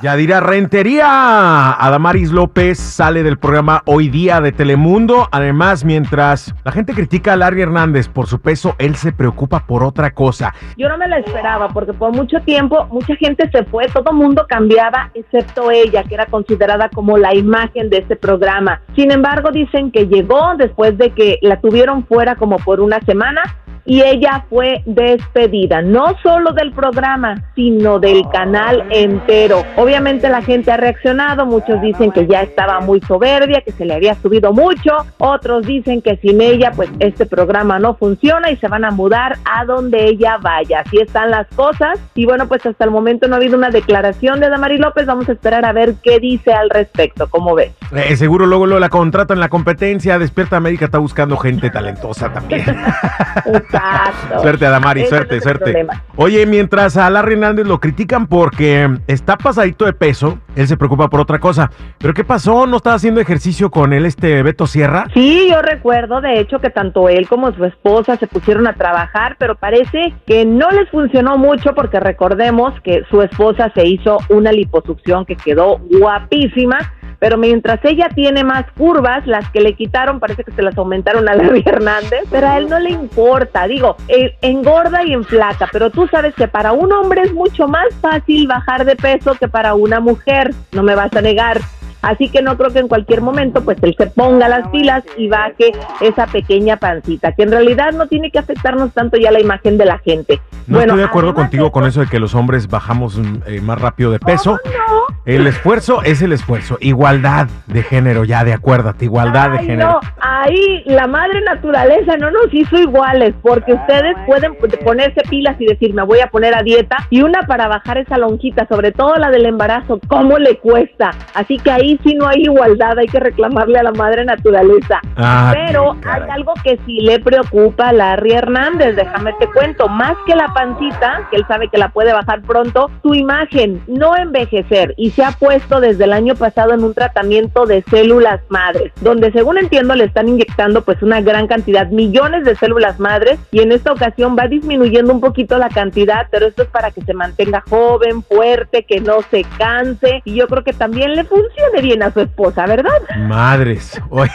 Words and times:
Yadira 0.00 0.38
Rentería. 0.38 1.72
Adamaris 1.72 2.30
López 2.30 2.78
sale 2.78 3.24
del 3.24 3.36
programa 3.36 3.82
Hoy 3.84 4.08
Día 4.08 4.40
de 4.40 4.52
Telemundo. 4.52 5.28
Además, 5.32 5.84
mientras 5.84 6.54
la 6.64 6.70
gente 6.70 6.94
critica 6.94 7.32
a 7.32 7.36
Larry 7.36 7.62
Hernández 7.62 8.08
por 8.08 8.28
su 8.28 8.40
peso, 8.40 8.76
él 8.78 8.94
se 8.94 9.10
preocupa 9.12 9.66
por 9.66 9.82
otra 9.82 10.12
cosa. 10.12 10.54
Yo 10.76 10.88
no 10.88 10.98
me 10.98 11.08
la 11.08 11.18
esperaba 11.18 11.68
porque 11.70 11.92
por 11.92 12.12
mucho 12.12 12.40
tiempo 12.42 12.86
mucha 12.92 13.16
gente 13.16 13.50
se 13.50 13.64
fue, 13.64 13.88
todo 13.88 14.12
mundo 14.12 14.46
cambiaba 14.48 15.10
excepto 15.14 15.72
ella, 15.72 16.04
que 16.04 16.14
era 16.14 16.26
considerada 16.26 16.88
como 16.90 17.18
la 17.18 17.34
imagen 17.34 17.90
de 17.90 17.98
este 17.98 18.14
programa. 18.14 18.80
Sin 18.94 19.10
embargo, 19.10 19.50
dicen 19.50 19.90
que 19.90 20.06
llegó 20.06 20.54
después 20.56 20.96
de 20.96 21.10
que 21.10 21.38
la 21.42 21.60
tuvieron 21.60 22.06
fuera 22.06 22.36
como 22.36 22.58
por 22.58 22.80
una 22.80 23.00
semana 23.00 23.42
y 23.88 24.02
ella 24.02 24.44
fue 24.50 24.82
despedida, 24.84 25.80
no 25.80 26.14
solo 26.22 26.52
del 26.52 26.72
programa, 26.72 27.42
sino 27.54 27.98
del 27.98 28.28
canal 28.28 28.84
entero. 28.90 29.64
Obviamente 29.76 30.28
la 30.28 30.42
gente 30.42 30.70
ha 30.70 30.76
reaccionado, 30.76 31.46
muchos 31.46 31.80
dicen 31.80 32.12
que 32.12 32.26
ya 32.26 32.42
estaba 32.42 32.80
muy 32.80 33.00
soberbia, 33.00 33.62
que 33.62 33.72
se 33.72 33.86
le 33.86 33.94
había 33.94 34.14
subido 34.16 34.52
mucho, 34.52 34.92
otros 35.16 35.66
dicen 35.66 36.02
que 36.02 36.18
sin 36.18 36.42
ella 36.42 36.70
pues 36.76 36.90
este 37.00 37.24
programa 37.24 37.78
no 37.78 37.94
funciona 37.94 38.50
y 38.50 38.58
se 38.58 38.68
van 38.68 38.84
a 38.84 38.90
mudar 38.90 39.38
a 39.46 39.64
donde 39.64 40.04
ella 40.04 40.36
vaya. 40.36 40.80
Así 40.80 40.98
están 40.98 41.30
las 41.30 41.46
cosas 41.56 41.98
y 42.14 42.26
bueno 42.26 42.46
pues 42.46 42.66
hasta 42.66 42.84
el 42.84 42.90
momento 42.90 43.26
no 43.26 43.36
ha 43.36 43.38
habido 43.38 43.56
una 43.56 43.70
declaración 43.70 44.38
de 44.38 44.50
Damari 44.50 44.76
López, 44.76 45.06
vamos 45.06 45.30
a 45.30 45.32
esperar 45.32 45.64
a 45.64 45.72
ver 45.72 45.94
qué 46.02 46.18
dice 46.20 46.52
al 46.52 46.68
respecto, 46.68 47.26
¿cómo 47.30 47.54
ves? 47.54 47.72
Eh, 47.94 48.16
seguro 48.16 48.46
luego, 48.46 48.66
luego 48.66 48.80
la 48.80 48.88
contrata 48.88 49.34
en 49.34 49.40
la 49.40 49.48
competencia, 49.48 50.18
Despierta 50.18 50.56
América 50.56 50.86
está 50.86 50.98
buscando 50.98 51.36
gente 51.36 51.70
talentosa 51.70 52.32
también. 52.32 52.60
Exacto. 53.46 54.40
Suerte, 54.42 54.66
Adamari, 54.66 55.06
suerte, 55.06 55.36
no 55.36 55.42
suerte. 55.42 55.86
Oye, 56.16 56.44
mientras 56.46 56.96
a 56.96 57.08
Larry 57.08 57.34
Hernández 57.34 57.66
lo 57.66 57.80
critican 57.80 58.26
porque 58.26 58.88
está 59.06 59.36
pasadito 59.36 59.84
de 59.84 59.92
peso, 59.92 60.38
él 60.54 60.66
se 60.66 60.76
preocupa 60.76 61.08
por 61.08 61.20
otra 61.20 61.38
cosa. 61.38 61.70
¿Pero 61.98 62.14
qué 62.14 62.24
pasó? 62.24 62.66
¿No 62.66 62.76
estaba 62.76 62.96
haciendo 62.96 63.20
ejercicio 63.20 63.70
con 63.70 63.92
él 63.92 64.04
este 64.04 64.42
Beto 64.42 64.66
Sierra? 64.66 65.06
Sí, 65.14 65.48
yo 65.50 65.62
recuerdo 65.62 66.20
de 66.20 66.40
hecho 66.40 66.58
que 66.58 66.70
tanto 66.70 67.08
él 67.08 67.28
como 67.28 67.52
su 67.52 67.64
esposa 67.64 68.16
se 68.16 68.26
pusieron 68.26 68.66
a 68.66 68.74
trabajar, 68.74 69.36
pero 69.38 69.54
parece 69.54 70.14
que 70.26 70.44
no 70.44 70.70
les 70.70 70.88
funcionó 70.90 71.38
mucho 71.38 71.74
porque 71.74 72.00
recordemos 72.00 72.74
que 72.82 73.02
su 73.10 73.22
esposa 73.22 73.70
se 73.74 73.86
hizo 73.86 74.18
una 74.28 74.52
liposucción 74.52 75.24
que 75.24 75.36
quedó 75.36 75.78
guapísima, 75.90 76.78
pero 77.18 77.36
mientras 77.36 77.84
ella 77.84 78.08
tiene 78.14 78.44
más 78.44 78.64
curvas, 78.76 79.26
las 79.26 79.50
que 79.50 79.60
le 79.60 79.74
quitaron 79.74 80.20
parece 80.20 80.44
que 80.44 80.52
se 80.52 80.62
las 80.62 80.76
aumentaron 80.78 81.28
a 81.28 81.34
Larry 81.34 81.62
Hernández, 81.66 82.22
pero 82.30 82.48
a 82.48 82.58
él 82.58 82.68
no 82.68 82.78
le 82.78 82.90
importa, 82.90 83.66
digo, 83.66 83.96
eh, 84.08 84.36
engorda 84.42 85.04
y 85.04 85.12
enflaca, 85.14 85.68
pero 85.72 85.90
tú 85.90 86.06
sabes 86.08 86.34
que 86.34 86.48
para 86.48 86.72
un 86.72 86.92
hombre 86.92 87.22
es 87.22 87.32
mucho 87.34 87.66
más 87.68 87.86
fácil 88.00 88.46
bajar 88.46 88.84
de 88.84 88.96
peso 88.96 89.34
que 89.34 89.48
para 89.48 89.74
una 89.74 90.00
mujer, 90.00 90.52
no 90.72 90.82
me 90.82 90.94
vas 90.94 91.12
a 91.16 91.20
negar. 91.20 91.60
Así 92.00 92.28
que 92.28 92.42
no 92.42 92.56
creo 92.56 92.70
que 92.70 92.78
en 92.78 92.86
cualquier 92.86 93.22
momento 93.22 93.60
pues 93.64 93.76
él 93.82 93.96
se 93.98 94.06
ponga 94.06 94.48
las 94.48 94.68
pilas 94.68 95.02
y 95.16 95.26
baje 95.26 95.72
esa 96.00 96.28
pequeña 96.28 96.76
pancita, 96.76 97.32
que 97.32 97.42
en 97.42 97.50
realidad 97.50 97.90
no 97.92 98.06
tiene 98.06 98.30
que 98.30 98.38
afectarnos 98.38 98.92
tanto 98.94 99.16
ya 99.16 99.32
la 99.32 99.40
imagen 99.40 99.76
de 99.78 99.84
la 99.84 99.98
gente. 99.98 100.40
No 100.68 100.80
estoy 100.80 100.98
de 100.98 101.04
acuerdo 101.04 101.34
contigo 101.34 101.72
con 101.72 101.84
eso- 101.84 101.98
de 102.00 102.06
que 102.06 102.20
los 102.20 102.36
hombres 102.36 102.68
bajamos 102.68 103.20
eh, 103.46 103.60
más 103.60 103.80
rápido 103.80 104.12
de 104.12 104.20
peso. 104.20 104.60
¿Cómo 104.62 104.74
no? 104.76 104.97
El 105.24 105.46
esfuerzo 105.46 106.02
es 106.02 106.22
el 106.22 106.32
esfuerzo. 106.32 106.78
Igualdad 106.80 107.48
de 107.66 107.82
género, 107.82 108.24
ya 108.24 108.44
de 108.44 108.54
acuérdate, 108.54 109.04
igualdad 109.04 109.50
de 109.50 109.58
género. 109.58 109.92
no, 109.92 110.00
ahí 110.20 110.82
la 110.86 111.06
madre 111.06 111.42
naturaleza 111.42 112.16
no 112.16 112.30
nos 112.30 112.52
hizo 112.52 112.78
iguales, 112.78 113.34
porque 113.42 113.74
ustedes 113.74 114.16
pueden 114.26 114.54
ponerse 114.84 115.20
pilas 115.28 115.56
y 115.60 115.66
decir, 115.66 115.92
me 115.92 116.02
voy 116.02 116.20
a 116.20 116.28
poner 116.28 116.54
a 116.54 116.62
dieta, 116.62 116.96
y 117.10 117.22
una 117.22 117.42
para 117.42 117.68
bajar 117.68 117.98
esa 117.98 118.16
lonjita, 118.16 118.66
sobre 118.68 118.92
todo 118.92 119.16
la 119.16 119.30
del 119.30 119.46
embarazo, 119.46 120.00
¿cómo 120.08 120.38
le 120.38 120.56
cuesta? 120.58 121.10
Así 121.34 121.58
que 121.58 121.70
ahí 121.70 122.00
sí 122.04 122.14
no 122.14 122.26
hay 122.26 122.44
igualdad, 122.44 122.98
hay 122.98 123.06
que 123.06 123.20
reclamarle 123.20 123.78
a 123.78 123.82
la 123.82 123.92
madre 123.92 124.24
naturaleza. 124.24 125.00
Ah, 125.16 125.52
Pero 125.54 125.96
hay 126.06 126.22
algo 126.30 126.54
que 126.62 126.78
sí 126.86 127.00
le 127.00 127.18
preocupa 127.20 127.88
a 127.88 127.92
Larry 127.92 128.32
Hernández, 128.32 128.96
déjame 128.96 129.32
te 129.38 129.46
cuento, 129.48 129.88
más 129.88 130.14
que 130.26 130.34
la 130.34 130.48
pancita, 130.54 131.28
que 131.30 131.36
él 131.36 131.44
sabe 131.48 131.68
que 131.68 131.78
la 131.78 131.90
puede 131.90 132.12
bajar 132.12 132.40
pronto, 132.42 132.90
su 133.02 133.14
imagen, 133.14 133.82
no 133.86 134.16
envejecer, 134.16 134.94
y 134.98 135.12
se 135.12 135.24
ha 135.24 135.30
puesto 135.30 135.80
desde 135.80 136.04
el 136.04 136.12
año 136.12 136.34
pasado 136.34 136.74
en 136.74 136.82
un 136.82 136.92
tratamiento 136.92 137.64
de 137.66 137.82
células 137.88 138.40
madres, 138.48 138.92
donde 139.00 139.30
según 139.30 139.56
entiendo 139.56 139.94
le 139.94 140.04
están 140.04 140.28
inyectando 140.28 140.82
pues 140.82 141.00
una 141.02 141.20
gran 141.20 141.46
cantidad, 141.46 141.86
millones 141.88 142.44
de 142.44 142.56
células 142.56 142.98
madres, 142.98 143.38
y 143.52 143.60
en 143.60 143.70
esta 143.70 143.92
ocasión 143.92 144.36
va 144.36 144.48
disminuyendo 144.48 145.12
un 145.12 145.20
poquito 145.20 145.56
la 145.56 145.68
cantidad, 145.68 146.26
pero 146.32 146.48
esto 146.48 146.62
es 146.62 146.68
para 146.68 146.90
que 146.90 147.00
se 147.02 147.14
mantenga 147.14 147.62
joven, 147.70 148.24
fuerte, 148.24 148.82
que 148.82 149.00
no 149.00 149.18
se 149.30 149.44
canse, 149.56 150.20
y 150.24 150.34
yo 150.34 150.48
creo 150.48 150.64
que 150.64 150.72
también 150.72 151.14
le 151.14 151.22
funcione 151.22 151.80
bien 151.80 152.02
a 152.02 152.12
su 152.12 152.20
esposa, 152.20 152.66
¿verdad? 152.66 152.90
Madres. 153.18 154.00
Oye. 154.10 154.32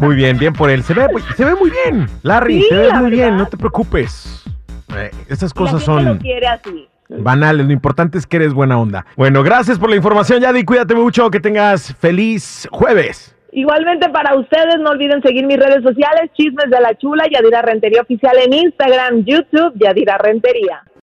muy 0.00 0.16
bien, 0.16 0.36
bien 0.36 0.52
por 0.52 0.68
él. 0.68 0.82
Se 0.82 0.94
ve, 0.94 1.06
se 1.36 1.44
ve 1.44 1.54
muy 1.54 1.70
bien. 1.70 2.08
Larry, 2.22 2.62
Sí, 2.62 2.68
se 2.70 2.76
ve 2.76 2.88
la 2.88 2.94
muy 2.94 3.10
bien, 3.12 3.36
no 3.36 3.46
te 3.46 3.56
preocupes. 3.56 4.44
Eh, 4.96 5.10
estas 5.28 5.54
La 5.54 5.58
cosas 5.60 5.84
gente 5.84 6.02
lo 6.02 6.10
son 6.10 6.18
quiere 6.18 6.46
así. 6.48 6.88
Banales. 7.08 7.66
Lo 7.66 7.72
importante 7.72 8.18
es 8.18 8.26
que 8.26 8.36
eres 8.36 8.54
buena 8.54 8.78
onda. 8.78 9.06
Bueno, 9.16 9.42
gracias 9.42 9.78
por 9.78 9.90
la 9.90 9.96
información, 9.96 10.40
Yadi. 10.40 10.64
Cuídate 10.64 10.94
mucho. 10.94 11.30
Que 11.30 11.40
tengas 11.40 11.94
feliz 11.96 12.68
jueves. 12.70 13.34
Igualmente 13.52 14.08
para 14.10 14.36
ustedes, 14.36 14.78
no 14.78 14.90
olviden 14.90 15.22
seguir 15.22 15.46
mis 15.46 15.56
redes 15.56 15.82
sociales, 15.82 16.30
Chismes 16.34 16.70
de 16.70 16.80
la 16.80 16.96
Chula, 16.98 17.24
Yadira 17.32 17.62
Rentería 17.62 18.02
Oficial 18.02 18.36
en 18.44 18.52
Instagram, 18.52 19.24
YouTube, 19.24 19.72
Yadira 19.76 20.18
Rentería. 20.18 20.82